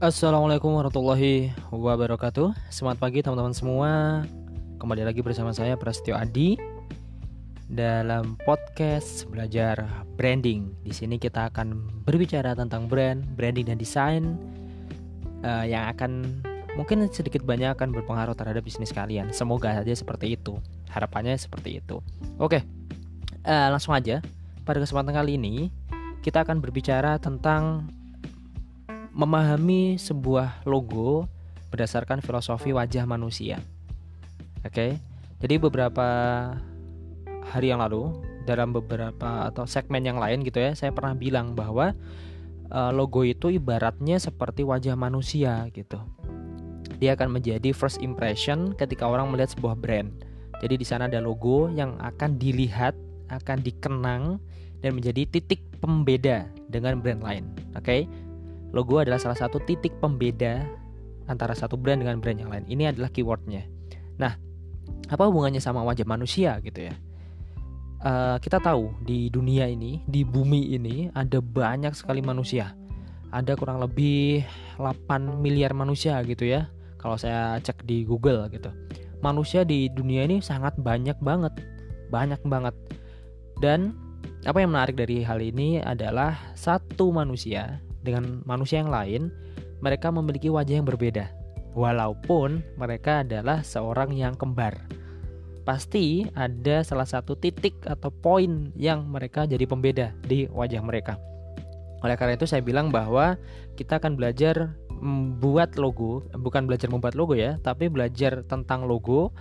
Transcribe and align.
Assalamualaikum 0.00 0.80
warahmatullahi 0.80 1.52
wabarakatuh. 1.68 2.56
Selamat 2.72 2.96
pagi 2.96 3.20
teman-teman 3.20 3.52
semua. 3.52 4.24
Kembali 4.80 5.04
lagi 5.04 5.20
bersama 5.20 5.52
saya 5.52 5.76
Prasetyo 5.76 6.16
Adi 6.16 6.56
dalam 7.68 8.40
podcast 8.40 9.28
belajar 9.28 9.84
branding. 10.16 10.72
Di 10.80 10.96
sini 10.96 11.20
kita 11.20 11.52
akan 11.52 11.84
berbicara 12.08 12.56
tentang 12.56 12.88
brand, 12.88 13.20
branding 13.36 13.68
dan 13.68 13.76
desain 13.76 14.40
uh, 15.44 15.68
yang 15.68 15.92
akan 15.92 16.40
mungkin 16.80 17.04
sedikit 17.12 17.44
banyak 17.44 17.76
akan 17.76 17.92
berpengaruh 17.92 18.32
terhadap 18.32 18.64
bisnis 18.64 18.96
kalian. 18.96 19.28
Semoga 19.36 19.84
saja 19.84 19.92
seperti 19.92 20.32
itu. 20.32 20.56
Harapannya 20.88 21.36
seperti 21.36 21.76
itu. 21.76 22.00
Oke, 22.40 22.64
uh, 23.44 23.68
langsung 23.68 23.92
aja. 23.92 24.24
Pada 24.64 24.80
kesempatan 24.80 25.12
kali 25.12 25.36
ini 25.36 25.68
kita 26.24 26.40
akan 26.40 26.64
berbicara 26.64 27.20
tentang 27.20 27.92
memahami 29.10 29.98
sebuah 29.98 30.66
logo 30.66 31.26
berdasarkan 31.70 32.22
filosofi 32.22 32.74
wajah 32.74 33.06
manusia. 33.06 33.62
Oke, 34.60 34.74
okay? 34.74 34.90
jadi 35.40 35.56
beberapa 35.56 36.08
hari 37.50 37.72
yang 37.72 37.80
lalu 37.80 38.12
dalam 38.44 38.74
beberapa 38.74 39.48
atau 39.48 39.64
segmen 39.64 40.04
yang 40.04 40.18
lain 40.18 40.42
gitu 40.44 40.60
ya, 40.60 40.74
saya 40.76 40.90
pernah 40.92 41.16
bilang 41.16 41.54
bahwa 41.54 41.94
uh, 42.70 42.92
logo 42.94 43.26
itu 43.26 43.50
ibaratnya 43.52 44.18
seperti 44.18 44.62
wajah 44.66 44.94
manusia 44.94 45.66
gitu. 45.74 45.98
Dia 47.00 47.16
akan 47.16 47.40
menjadi 47.40 47.72
first 47.72 48.04
impression 48.04 48.76
ketika 48.76 49.08
orang 49.08 49.32
melihat 49.32 49.56
sebuah 49.56 49.78
brand. 49.80 50.12
Jadi 50.60 50.76
di 50.76 50.84
sana 50.84 51.08
ada 51.08 51.24
logo 51.24 51.72
yang 51.72 51.96
akan 51.96 52.36
dilihat, 52.36 52.92
akan 53.32 53.64
dikenang 53.64 54.36
dan 54.84 54.90
menjadi 54.92 55.24
titik 55.24 55.64
pembeda 55.80 56.44
dengan 56.68 57.00
brand 57.00 57.24
lain. 57.24 57.44
Oke, 57.72 57.80
okay? 57.80 58.00
Logo 58.70 59.02
adalah 59.02 59.18
salah 59.18 59.38
satu 59.38 59.58
titik 59.62 59.98
pembeda 59.98 60.62
antara 61.26 61.54
satu 61.54 61.74
brand 61.74 62.02
dengan 62.02 62.22
brand 62.22 62.38
yang 62.38 62.50
lain. 62.50 62.64
Ini 62.70 62.94
adalah 62.94 63.10
keywordnya. 63.10 63.66
Nah, 64.18 64.34
apa 65.10 65.22
hubungannya 65.26 65.58
sama 65.58 65.82
wajah 65.82 66.06
manusia 66.06 66.58
gitu 66.62 66.90
ya? 66.90 66.94
Uh, 68.00 68.36
kita 68.40 68.62
tahu 68.62 68.94
di 69.04 69.28
dunia 69.28 69.68
ini, 69.68 70.00
di 70.08 70.24
bumi 70.24 70.72
ini 70.74 71.10
ada 71.12 71.42
banyak 71.42 71.92
sekali 71.92 72.22
manusia. 72.22 72.72
Ada 73.30 73.54
kurang 73.54 73.78
lebih 73.78 74.42
8 74.78 75.38
miliar 75.38 75.74
manusia 75.74 76.18
gitu 76.26 76.46
ya. 76.46 76.70
Kalau 76.98 77.18
saya 77.18 77.58
cek 77.62 77.86
di 77.86 78.06
Google 78.06 78.50
gitu. 78.50 78.70
Manusia 79.20 79.66
di 79.66 79.90
dunia 79.92 80.24
ini 80.24 80.40
sangat 80.40 80.78
banyak 80.80 81.18
banget. 81.20 81.52
Banyak 82.10 82.40
banget. 82.46 82.74
Dan 83.60 83.94
apa 84.48 84.64
yang 84.64 84.72
menarik 84.72 84.96
dari 84.96 85.20
hal 85.20 85.38
ini 85.38 85.78
adalah 85.84 86.56
satu 86.56 87.12
manusia 87.12 87.78
dengan 88.00 88.44
manusia 88.48 88.80
yang 88.80 88.92
lain, 88.92 89.32
mereka 89.80 90.12
memiliki 90.12 90.48
wajah 90.52 90.80
yang 90.80 90.88
berbeda. 90.88 91.32
Walaupun 91.72 92.60
mereka 92.74 93.22
adalah 93.22 93.62
seorang 93.62 94.12
yang 94.16 94.34
kembar. 94.34 94.74
Pasti 95.62 96.26
ada 96.34 96.82
salah 96.82 97.06
satu 97.06 97.38
titik 97.38 97.78
atau 97.86 98.10
poin 98.10 98.74
yang 98.74 99.06
mereka 99.06 99.46
jadi 99.46 99.62
pembeda 99.68 100.10
di 100.26 100.50
wajah 100.50 100.82
mereka. 100.82 101.14
Oleh 102.00 102.16
karena 102.16 102.34
itu 102.34 102.48
saya 102.48 102.64
bilang 102.64 102.88
bahwa 102.88 103.36
kita 103.76 104.00
akan 104.00 104.16
belajar 104.16 104.74
membuat 105.00 105.76
logo, 105.80 106.26
bukan 106.36 106.68
belajar 106.68 106.88
membuat 106.92 107.14
logo 107.16 107.36
ya, 107.36 107.56
tapi 107.60 107.88
belajar 107.88 108.44
tentang 108.48 108.84
logo 108.84 109.32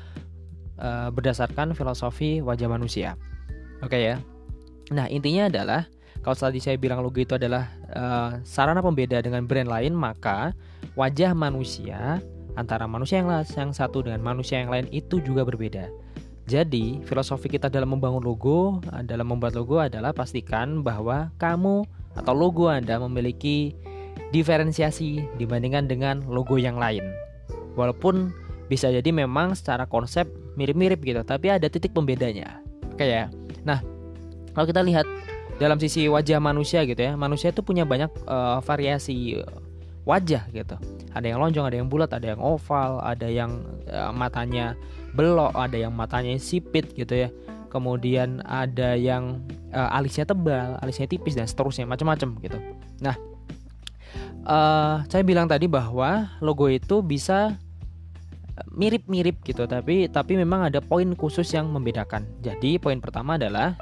uh, 0.80 1.10
berdasarkan 1.12 1.76
filosofi 1.76 2.40
wajah 2.40 2.68
manusia. 2.72 3.20
Oke 3.84 4.00
ya. 4.00 4.16
Nah, 4.92 5.06
intinya 5.08 5.48
adalah 5.48 5.88
kalau 6.30 6.54
tadi 6.54 6.62
saya 6.62 6.78
bilang 6.78 7.02
logo 7.02 7.18
itu 7.18 7.34
adalah 7.34 7.74
uh, 7.90 8.38
sarana 8.46 8.86
pembeda 8.86 9.18
dengan 9.18 9.50
brand 9.50 9.66
lain, 9.66 9.98
maka 9.98 10.54
wajah 10.94 11.34
manusia 11.34 12.22
antara 12.54 12.86
manusia 12.86 13.18
yang, 13.18 13.34
yang 13.34 13.74
satu 13.74 14.06
dengan 14.06 14.22
manusia 14.22 14.62
yang 14.62 14.70
lain 14.70 14.86
itu 14.94 15.18
juga 15.26 15.42
berbeda. 15.42 15.90
Jadi, 16.46 17.02
filosofi 17.02 17.50
kita 17.50 17.66
dalam 17.66 17.98
membangun 17.98 18.22
logo, 18.22 18.78
eh, 18.94 19.02
dalam 19.10 19.34
membuat 19.34 19.58
logo 19.58 19.82
adalah 19.82 20.14
pastikan 20.14 20.86
bahwa 20.86 21.34
kamu 21.42 21.82
atau 22.14 22.34
logo 22.38 22.70
Anda 22.70 23.02
memiliki 23.02 23.74
diferensiasi 24.30 25.34
dibandingkan 25.42 25.90
dengan 25.90 26.22
logo 26.30 26.62
yang 26.62 26.78
lain. 26.78 27.10
Walaupun 27.74 28.30
bisa 28.70 28.94
jadi 28.94 29.10
memang 29.10 29.58
secara 29.58 29.90
konsep 29.90 30.30
mirip-mirip 30.54 31.02
gitu, 31.02 31.26
tapi 31.26 31.50
ada 31.50 31.66
titik 31.74 31.90
pembedanya. 31.90 32.62
Oke 32.94 33.10
ya. 33.10 33.34
Nah, 33.66 33.82
kalau 34.54 34.70
kita 34.70 34.86
lihat 34.86 35.10
dalam 35.60 35.78
sisi 35.78 36.08
wajah 36.08 36.40
manusia 36.40 36.88
gitu 36.88 36.98
ya. 36.98 37.14
Manusia 37.20 37.52
itu 37.52 37.60
punya 37.62 37.84
banyak 37.84 38.10
uh, 38.26 38.64
variasi 38.64 39.44
wajah 40.08 40.48
gitu. 40.56 40.80
Ada 41.14 41.36
yang 41.36 41.40
lonjong 41.44 41.66
ada 41.68 41.78
yang 41.78 41.92
bulat 41.92 42.10
ada 42.16 42.34
yang 42.34 42.42
oval 42.42 43.04
ada 43.04 43.28
yang 43.28 43.62
uh, 43.92 44.10
matanya 44.16 44.74
belok 45.14 45.54
ada 45.54 45.76
yang 45.76 45.94
matanya 45.94 46.40
sipit 46.40 46.96
gitu 46.96 47.28
ya. 47.28 47.30
Kemudian 47.70 48.42
ada 48.50 48.98
yang 48.98 49.46
uh, 49.76 49.94
alisnya 49.94 50.26
tebal 50.26 50.80
alisnya 50.82 51.06
tipis 51.06 51.38
dan 51.38 51.46
seterusnya 51.46 51.86
macam-macam 51.86 52.40
gitu. 52.42 52.58
Nah 53.04 53.14
uh, 54.48 55.06
saya 55.06 55.22
bilang 55.28 55.46
tadi 55.46 55.70
bahwa 55.70 56.34
logo 56.42 56.66
itu 56.72 57.04
bisa 57.06 57.60
mirip-mirip 58.76 59.40
gitu 59.48 59.64
tapi 59.72 60.12
tapi 60.12 60.36
memang 60.36 60.68
ada 60.68 60.82
poin 60.82 61.12
khusus 61.14 61.46
yang 61.54 61.70
membedakan. 61.70 62.26
Jadi 62.42 62.82
poin 62.82 62.98
pertama 62.98 63.38
adalah 63.38 63.78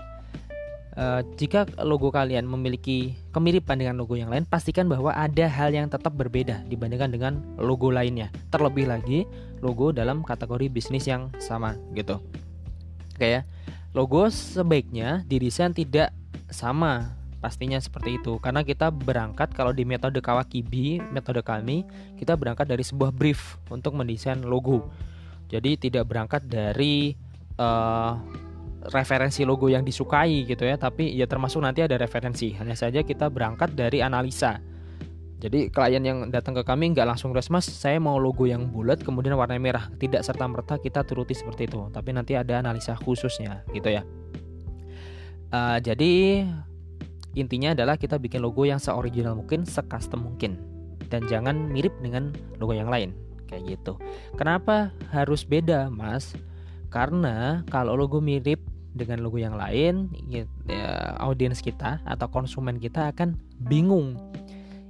Uh, 0.98 1.22
jika 1.38 1.70
logo 1.86 2.10
kalian 2.10 2.50
memiliki 2.50 3.14
kemiripan 3.30 3.78
dengan 3.78 4.02
logo 4.02 4.18
yang 4.18 4.34
lain, 4.34 4.50
pastikan 4.50 4.90
bahwa 4.90 5.14
ada 5.14 5.46
hal 5.46 5.70
yang 5.70 5.86
tetap 5.94 6.18
berbeda 6.18 6.66
dibandingkan 6.66 7.14
dengan 7.14 7.38
logo 7.62 7.94
lainnya. 7.94 8.34
Terlebih 8.50 8.90
lagi 8.90 9.30
logo 9.62 9.94
dalam 9.94 10.26
kategori 10.26 10.74
bisnis 10.74 11.06
yang 11.06 11.30
sama 11.38 11.78
gitu. 11.94 12.18
Oke 13.14 13.30
ya. 13.30 13.42
Logo 13.94 14.26
sebaiknya 14.34 15.22
didesain 15.30 15.70
tidak 15.70 16.10
sama 16.50 17.14
pastinya 17.38 17.78
seperti 17.78 18.18
itu 18.18 18.42
karena 18.42 18.66
kita 18.66 18.90
berangkat 18.90 19.54
kalau 19.54 19.70
di 19.70 19.86
metode 19.86 20.18
Kawakibi, 20.18 20.98
metode 21.14 21.46
kami, 21.46 21.86
kita 22.18 22.34
berangkat 22.34 22.66
dari 22.66 22.82
sebuah 22.82 23.14
brief 23.14 23.62
untuk 23.70 23.94
mendesain 23.94 24.42
logo. 24.42 24.90
Jadi 25.54 25.78
tidak 25.78 26.10
berangkat 26.10 26.50
dari 26.50 27.14
uh, 27.62 28.18
referensi 28.92 29.44
logo 29.44 29.68
yang 29.68 29.84
disukai 29.84 30.48
gitu 30.48 30.64
ya. 30.64 30.80
Tapi 30.80 31.12
ya 31.16 31.28
termasuk 31.28 31.64
nanti 31.64 31.84
ada 31.84 32.00
referensi. 32.00 32.56
Hanya 32.56 32.76
saja 32.76 33.04
kita 33.04 33.28
berangkat 33.28 33.76
dari 33.76 34.00
analisa. 34.00 34.60
Jadi 35.38 35.70
klien 35.70 36.02
yang 36.02 36.34
datang 36.34 36.58
ke 36.58 36.66
kami 36.66 36.98
nggak 36.98 37.06
langsung 37.14 37.30
res 37.30 37.54
mas 37.54 37.70
saya 37.70 38.02
mau 38.02 38.18
logo 38.18 38.50
yang 38.50 38.74
bulat 38.74 39.06
kemudian 39.06 39.38
warna 39.38 39.54
merah. 39.62 39.86
Tidak 39.94 40.26
serta 40.26 40.50
merta 40.50 40.82
kita 40.82 41.06
turuti 41.06 41.38
seperti 41.38 41.70
itu. 41.70 41.94
Tapi 41.94 42.10
nanti 42.16 42.34
ada 42.34 42.58
analisa 42.58 42.98
khususnya 42.98 43.62
gitu 43.70 43.94
ya. 43.94 44.02
Uh, 45.54 45.78
jadi 45.80 46.44
intinya 47.38 47.78
adalah 47.78 47.96
kita 48.02 48.18
bikin 48.18 48.42
logo 48.42 48.66
yang 48.66 48.82
seoriginal 48.82 49.38
mungkin 49.38 49.64
secustom 49.70 50.26
mungkin. 50.26 50.58
Dan 51.08 51.24
jangan 51.30 51.70
mirip 51.70 51.94
dengan 52.02 52.34
logo 52.58 52.74
yang 52.74 52.90
lain. 52.90 53.14
Kayak 53.48 53.78
gitu. 53.78 53.94
Kenapa 54.36 54.92
harus 55.14 55.46
beda 55.46 55.88
mas? 55.94 56.34
Karena 56.90 57.62
kalau 57.70 57.94
logo 57.94 58.18
mirip 58.20 58.60
dengan 58.98 59.22
logo 59.22 59.38
yang 59.38 59.56
lain, 59.56 60.10
ya, 60.28 60.44
ya, 60.66 61.16
audiens 61.22 61.62
kita 61.62 62.02
atau 62.04 62.28
konsumen 62.28 62.82
kita 62.82 63.14
akan 63.14 63.38
bingung. 63.70 64.18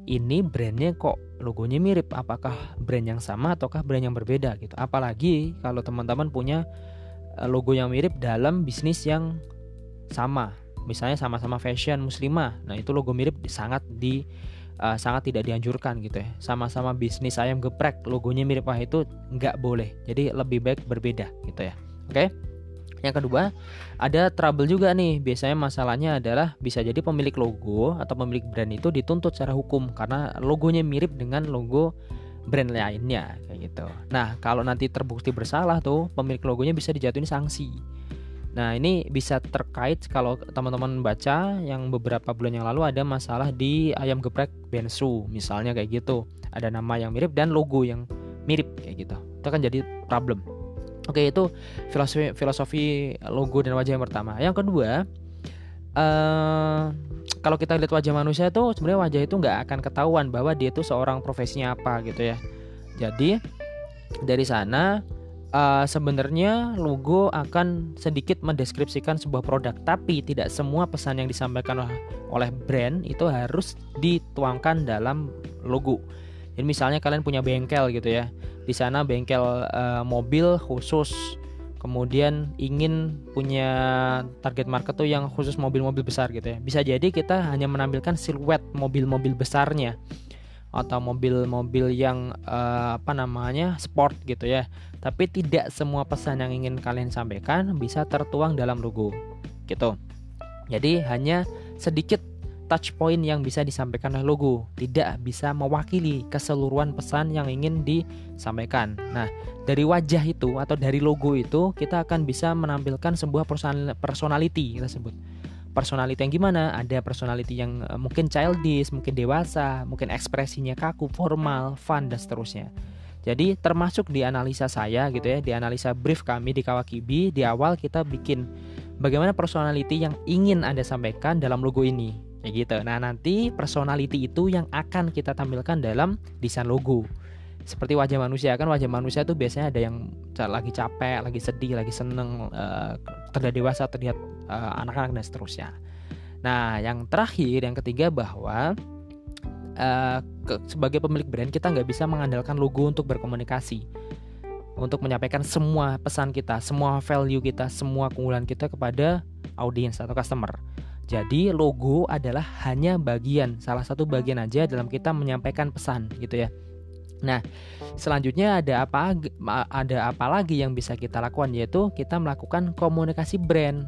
Ini 0.07 0.39
brandnya 0.47 0.95
kok 0.95 1.19
logonya 1.43 1.83
mirip? 1.83 2.15
Apakah 2.15 2.55
brand 2.79 3.03
yang 3.03 3.21
sama 3.21 3.59
ataukah 3.59 3.83
brand 3.83 4.07
yang 4.07 4.15
berbeda 4.15 4.55
gitu? 4.63 4.73
Apalagi 4.79 5.51
kalau 5.59 5.83
teman-teman 5.83 6.31
punya 6.31 6.63
eh, 7.35 7.47
logo 7.47 7.75
yang 7.75 7.91
mirip 7.91 8.15
dalam 8.17 8.63
bisnis 8.63 9.03
yang 9.03 9.35
sama, 10.07 10.55
misalnya 10.87 11.19
sama-sama 11.19 11.59
fashion 11.59 11.99
muslimah. 11.99 12.63
Nah 12.63 12.79
itu 12.79 12.95
logo 12.95 13.11
mirip 13.11 13.35
sangat 13.51 13.83
di 13.99 14.23
uh, 14.81 14.95
sangat 14.95 15.29
tidak 15.29 15.45
dianjurkan 15.45 15.99
gitu 16.01 16.23
ya. 16.23 16.29
Sama-sama 16.39 16.93
bisnis 16.93 17.37
ayam 17.41 17.59
geprek, 17.59 18.01
logonya 18.05 18.45
mirip 18.45 18.65
wah 18.65 18.77
itu 18.77 19.03
nggak 19.33 19.59
boleh. 19.61 19.93
Jadi 20.07 20.31
lebih 20.31 20.63
baik 20.63 20.85
berbeda 20.85 21.27
gitu 21.45 21.61
ya. 21.67 21.73
Oke? 22.07 22.13
Okay? 22.13 22.27
Yang 23.05 23.23
kedua, 23.23 23.53
ada 24.01 24.33
trouble 24.33 24.65
juga 24.65 24.93
nih. 24.93 25.21
Biasanya 25.21 25.53
masalahnya 25.53 26.17
adalah 26.17 26.57
bisa 26.57 26.81
jadi 26.81 26.97
pemilik 27.01 27.33
logo 27.37 27.97
atau 27.97 28.17
pemilik 28.17 28.45
brand 28.49 28.73
itu 28.73 28.89
dituntut 28.89 29.37
secara 29.37 29.53
hukum 29.53 29.93
karena 29.93 30.33
logonya 30.41 30.81
mirip 30.81 31.13
dengan 31.13 31.45
logo 31.45 31.93
brand 32.47 32.71
lainnya 32.71 33.35
kayak 33.45 33.59
gitu. 33.69 33.85
Nah, 34.09 34.39
kalau 34.39 34.63
nanti 34.63 34.87
terbukti 34.87 35.35
bersalah 35.35 35.83
tuh, 35.83 36.07
pemilik 36.15 36.41
logonya 36.41 36.73
bisa 36.73 36.95
dijatuhin 36.95 37.27
sanksi. 37.27 37.69
Nah, 38.57 38.73
ini 38.73 39.05
bisa 39.05 39.37
terkait 39.37 40.01
kalau 40.09 40.33
teman-teman 40.39 41.05
baca 41.05 41.61
yang 41.61 41.93
beberapa 41.93 42.33
bulan 42.33 42.57
yang 42.57 42.65
lalu 42.65 42.89
ada 42.89 43.05
masalah 43.05 43.53
di 43.53 43.93
ayam 43.93 44.17
geprek 44.17 44.49
Bensu, 44.73 45.29
misalnya 45.29 45.77
kayak 45.77 46.01
gitu. 46.01 46.25
Ada 46.49 46.73
nama 46.73 46.97
yang 46.97 47.13
mirip 47.13 47.37
dan 47.37 47.53
logo 47.53 47.85
yang 47.85 48.09
mirip 48.49 48.65
kayak 48.81 49.05
gitu. 49.05 49.17
Itu 49.43 49.47
kan 49.53 49.61
jadi 49.61 49.85
problem. 50.09 50.56
Oke, 51.07 51.31
itu 51.31 51.47
filosofi 51.89 52.35
filosofi 52.35 52.83
logo 53.31 53.63
dan 53.63 53.73
wajah 53.79 53.95
yang 53.95 54.03
pertama. 54.03 54.35
Yang 54.37 54.59
kedua, 54.63 55.07
uh, 55.95 56.83
kalau 57.39 57.57
kita 57.57 57.79
lihat 57.79 57.91
wajah 57.91 58.13
manusia 58.13 58.51
itu 58.51 58.63
sebenarnya 58.75 58.99
wajah 59.07 59.21
itu 59.23 59.35
nggak 59.39 59.57
akan 59.67 59.79
ketahuan 59.79 60.25
bahwa 60.29 60.51
dia 60.51 60.69
itu 60.69 60.83
seorang 60.83 61.23
profesinya 61.23 61.73
apa 61.77 62.03
gitu 62.03 62.33
ya 62.33 62.37
jadi 62.97 63.37
dari 64.25 64.45
sana 64.45 65.05
uh, 65.53 65.85
sebenarnya 65.85 66.75
logo 66.75 67.29
akan 67.29 67.93
sedikit 67.95 68.41
mendeskripsikan 68.41 69.21
sebuah 69.21 69.45
produk, 69.45 69.75
tapi 69.85 70.25
tidak 70.25 70.49
semua 70.49 70.89
pesan 70.89 71.21
yang 71.21 71.29
disampaikan 71.29 71.85
oleh 72.33 72.49
brand 72.49 73.05
itu 73.05 73.29
harus 73.29 73.77
dituangkan 74.01 74.83
dalam 74.83 75.29
logo. 75.61 76.01
Jadi 76.57 76.65
misalnya 76.65 76.97
kalian 76.97 77.21
punya 77.21 77.45
bengkel 77.45 77.93
gitu 77.93 78.09
ya, 78.09 78.33
di 78.65 78.73
sana 78.73 79.05
bengkel 79.05 79.69
uh, 79.69 80.01
mobil 80.01 80.57
khusus, 80.57 81.13
kemudian 81.77 82.49
ingin 82.57 83.21
punya 83.37 83.69
target 84.41 84.65
market 84.65 84.97
tuh 84.97 85.05
yang 85.05 85.29
khusus 85.29 85.53
mobil-mobil 85.61 86.01
besar 86.01 86.33
gitu 86.33 86.51
ya. 86.51 86.57
Bisa 86.57 86.81
jadi 86.81 87.13
kita 87.13 87.53
hanya 87.53 87.69
menampilkan 87.69 88.17
siluet 88.17 88.65
mobil-mobil 88.73 89.37
besarnya 89.37 90.01
atau 90.73 90.97
mobil-mobil 90.97 91.93
yang 91.93 92.33
uh, 92.49 92.97
apa 92.97 93.13
namanya 93.13 93.77
sport 93.77 94.17
gitu 94.25 94.49
ya. 94.49 94.65
Tapi 94.97 95.29
tidak 95.29 95.69
semua 95.69 96.09
pesan 96.09 96.41
yang 96.41 96.49
ingin 96.49 96.81
kalian 96.81 97.13
sampaikan 97.13 97.77
bisa 97.77 98.01
tertuang 98.09 98.57
dalam 98.57 98.81
logo 98.81 99.13
gitu. 99.69 99.93
Jadi 100.67 101.05
hanya 101.05 101.45
sedikit 101.77 102.19
touch 102.67 102.93
point 102.99 103.23
yang 103.23 103.39
bisa 103.41 103.63
disampaikan 103.63 104.13
oleh 104.13 104.27
logo, 104.27 104.67
tidak 104.75 105.17
bisa 105.23 105.55
mewakili 105.55 106.27
keseluruhan 106.27 106.91
pesan 106.93 107.31
yang 107.31 107.47
ingin 107.47 107.81
disampaikan. 107.87 108.99
Nah, 109.15 109.31
dari 109.63 109.87
wajah 109.87 110.23
itu 110.23 110.59
atau 110.59 110.75
dari 110.75 110.99
logo 110.99 111.35
itu 111.35 111.71
kita 111.75 112.03
akan 112.03 112.27
bisa 112.27 112.51
menampilkan 112.51 113.15
sebuah 113.15 113.47
personality 113.99 114.79
kita 114.79 114.87
sebut. 114.91 115.15
Personality 115.71 116.19
yang 116.23 116.33
gimana? 116.33 116.73
Ada 116.75 117.03
personality 117.03 117.59
yang 117.59 117.85
uh, 117.85 117.99
mungkin 118.01 118.27
childish 118.27 118.89
mungkin 118.89 119.13
dewasa 119.13 119.85
mungkin 119.85 120.09
ekspresinya 120.09 120.73
kaku 120.73 121.07
formal 121.11 121.77
fun 121.77 122.09
dan 122.09 122.17
seterusnya. 122.17 122.67
Jadi 123.27 123.59
termasuk 123.59 124.07
di 124.07 124.23
analisa 124.23 124.71
saya 124.71 125.11
gitu 125.11 125.27
ya 125.27 125.43
di 125.43 125.51
analisa 125.51 125.91
brief 125.91 126.23
kami 126.23 126.55
di 126.55 126.63
Kawakibi 126.63 127.35
di 127.35 127.43
awal 127.43 127.75
kita 127.75 128.07
bikin 128.07 128.47
bagaimana 129.03 129.35
personality 129.35 129.99
yang 130.07 130.15
ingin 130.23 130.63
anda 130.63 130.79
sampaikan 130.79 131.37
dalam 131.37 131.59
logo 131.59 131.83
ini 131.83 132.26
ya 132.47 132.63
gitu 132.63 132.79
nah 132.87 132.95
nanti 132.97 133.51
personality 133.51 134.31
itu 134.31 134.47
yang 134.47 134.65
akan 134.71 135.11
kita 135.11 135.35
tampilkan 135.35 135.83
dalam 135.83 136.15
desain 136.39 136.65
logo 136.65 137.03
seperti 137.67 137.99
wajah 137.99 138.15
manusia 138.15 138.55
kan 138.55 138.71
wajah 138.71 138.87
manusia 138.87 139.27
itu 139.27 139.35
biasanya 139.35 139.67
ada 139.75 139.79
yang 139.83 140.07
lagi 140.45 140.71
capek, 140.71 141.19
lagi 141.19 141.39
sedih, 141.41 141.75
lagi 141.75 141.91
seneng, 141.91 142.47
uh, 142.47 142.95
terlihat 143.35 143.55
dewasa, 143.59 143.83
terlihat 143.91 144.15
uh, 144.47 144.79
anak-anak 144.79 145.17
dan 145.19 145.23
seterusnya. 145.25 145.67
Nah, 146.45 146.79
yang 146.79 147.09
terakhir, 147.11 147.65
yang 147.65 147.75
ketiga 147.75 148.07
bahwa 148.07 148.77
ke, 150.47 150.57
sebagai 150.65 150.97
pemilik 150.97 151.27
brand 151.27 151.53
kita 151.53 151.69
nggak 151.69 151.85
bisa 151.85 152.09
mengandalkan 152.09 152.57
logo 152.57 152.89
untuk 152.89 153.05
berkomunikasi, 153.05 153.85
untuk 154.73 155.05
menyampaikan 155.05 155.45
semua 155.45 156.01
pesan 156.01 156.33
kita, 156.33 156.57
semua 156.63 156.97
value 156.97 157.43
kita, 157.43 157.69
semua 157.69 158.09
keunggulan 158.09 158.47
kita 158.47 158.71
kepada 158.71 159.21
audiens 159.53 160.01
atau 160.01 160.17
customer. 160.17 160.55
Jadi 161.07 161.55
logo 161.55 162.03
adalah 162.11 162.43
hanya 162.67 162.99
bagian, 162.99 163.63
salah 163.63 163.87
satu 163.87 164.03
bagian 164.03 164.43
aja 164.43 164.67
dalam 164.67 164.91
kita 164.91 165.15
menyampaikan 165.15 165.71
pesan 165.71 166.11
gitu 166.19 166.43
ya. 166.43 166.51
Nah, 167.23 167.41
selanjutnya 167.97 168.61
ada 168.61 168.85
apa 168.85 169.17
ada 169.71 169.97
apa 170.11 170.25
lagi 170.29 170.61
yang 170.61 170.77
bisa 170.77 170.93
kita 170.93 171.17
lakukan 171.17 171.49
yaitu 171.55 171.89
kita 171.95 172.19
melakukan 172.21 172.75
komunikasi 172.77 173.41
brand. 173.41 173.87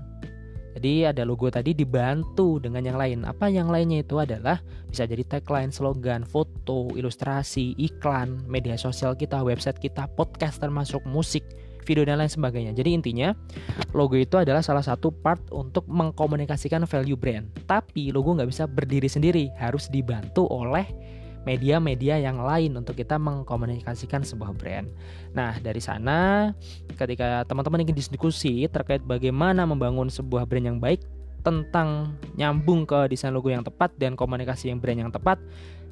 Jadi 0.80 1.12
ada 1.12 1.28
logo 1.28 1.52
tadi 1.52 1.76
dibantu 1.76 2.62
dengan 2.62 2.88
yang 2.88 2.96
lain. 2.96 3.28
Apa 3.28 3.52
yang 3.52 3.68
lainnya 3.68 4.00
itu 4.00 4.16
adalah 4.22 4.64
bisa 4.88 5.04
jadi 5.04 5.28
tagline, 5.28 5.76
slogan, 5.76 6.24
foto, 6.24 6.88
ilustrasi, 6.96 7.76
iklan, 7.76 8.48
media 8.48 8.80
sosial 8.80 9.12
kita, 9.12 9.44
website 9.44 9.82
kita, 9.82 10.08
podcast 10.16 10.64
termasuk 10.64 11.04
musik, 11.04 11.44
video 11.84 12.04
dan 12.08 12.20
lain 12.20 12.32
sebagainya. 12.32 12.72
Jadi 12.76 12.96
intinya 12.96 13.36
logo 13.96 14.16
itu 14.16 14.36
adalah 14.40 14.64
salah 14.64 14.84
satu 14.84 15.12
part 15.12 15.42
untuk 15.52 15.86
mengkomunikasikan 15.88 16.84
value 16.86 17.20
brand. 17.20 17.50
Tapi 17.68 18.12
logo 18.14 18.36
nggak 18.36 18.50
bisa 18.50 18.64
berdiri 18.70 19.10
sendiri, 19.12 19.52
harus 19.58 19.92
dibantu 19.92 20.46
oleh 20.48 20.88
media-media 21.48 22.20
yang 22.20 22.44
lain 22.44 22.76
untuk 22.76 23.00
kita 23.00 23.16
mengkomunikasikan 23.16 24.22
sebuah 24.28 24.54
brand. 24.60 24.92
Nah, 25.32 25.56
dari 25.64 25.80
sana 25.80 26.52
ketika 27.00 27.48
teman-teman 27.48 27.88
ingin 27.88 27.96
diskusi 27.96 28.68
terkait 28.68 29.02
bagaimana 29.08 29.64
membangun 29.64 30.12
sebuah 30.12 30.46
brand 30.46 30.68
yang 30.68 30.80
baik 30.84 31.00
tentang 31.40 32.20
nyambung 32.36 32.84
ke 32.84 33.08
desain 33.08 33.32
logo 33.32 33.48
yang 33.48 33.64
tepat 33.64 33.96
dan 33.96 34.20
komunikasi 34.20 34.70
yang 34.70 34.84
brand 34.84 35.08
yang 35.08 35.12
tepat, 35.12 35.40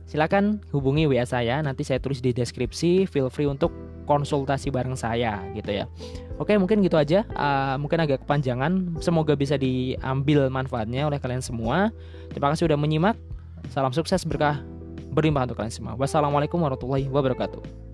silakan 0.08 0.64
hubungi 0.74 1.06
WA 1.06 1.28
saya. 1.28 1.60
Nanti 1.62 1.84
saya 1.84 2.02
tulis 2.02 2.24
di 2.24 2.32
deskripsi. 2.34 3.06
Feel 3.06 3.30
free 3.30 3.46
untuk 3.46 3.70
konsultasi 4.08 4.72
bareng 4.72 4.96
saya 4.96 5.44
gitu 5.54 5.84
ya. 5.84 5.86
Oke, 6.40 6.56
mungkin 6.56 6.80
gitu 6.82 6.96
aja. 6.96 7.28
Uh, 7.36 7.76
mungkin 7.78 8.02
agak 8.02 8.24
kepanjangan. 8.24 8.98
Semoga 9.04 9.36
bisa 9.36 9.60
diambil 9.60 10.48
manfaatnya 10.48 11.06
oleh 11.06 11.20
kalian 11.20 11.44
semua. 11.44 11.92
Terima 12.32 12.50
kasih 12.50 12.72
sudah 12.72 12.80
menyimak. 12.80 13.20
Salam 13.70 13.92
sukses 13.92 14.24
berkah 14.24 14.64
berlimpah 15.12 15.46
untuk 15.52 15.60
kalian 15.60 15.76
semua. 15.76 15.94
Wassalamualaikum 16.00 16.58
warahmatullahi 16.58 17.12
wabarakatuh. 17.12 17.87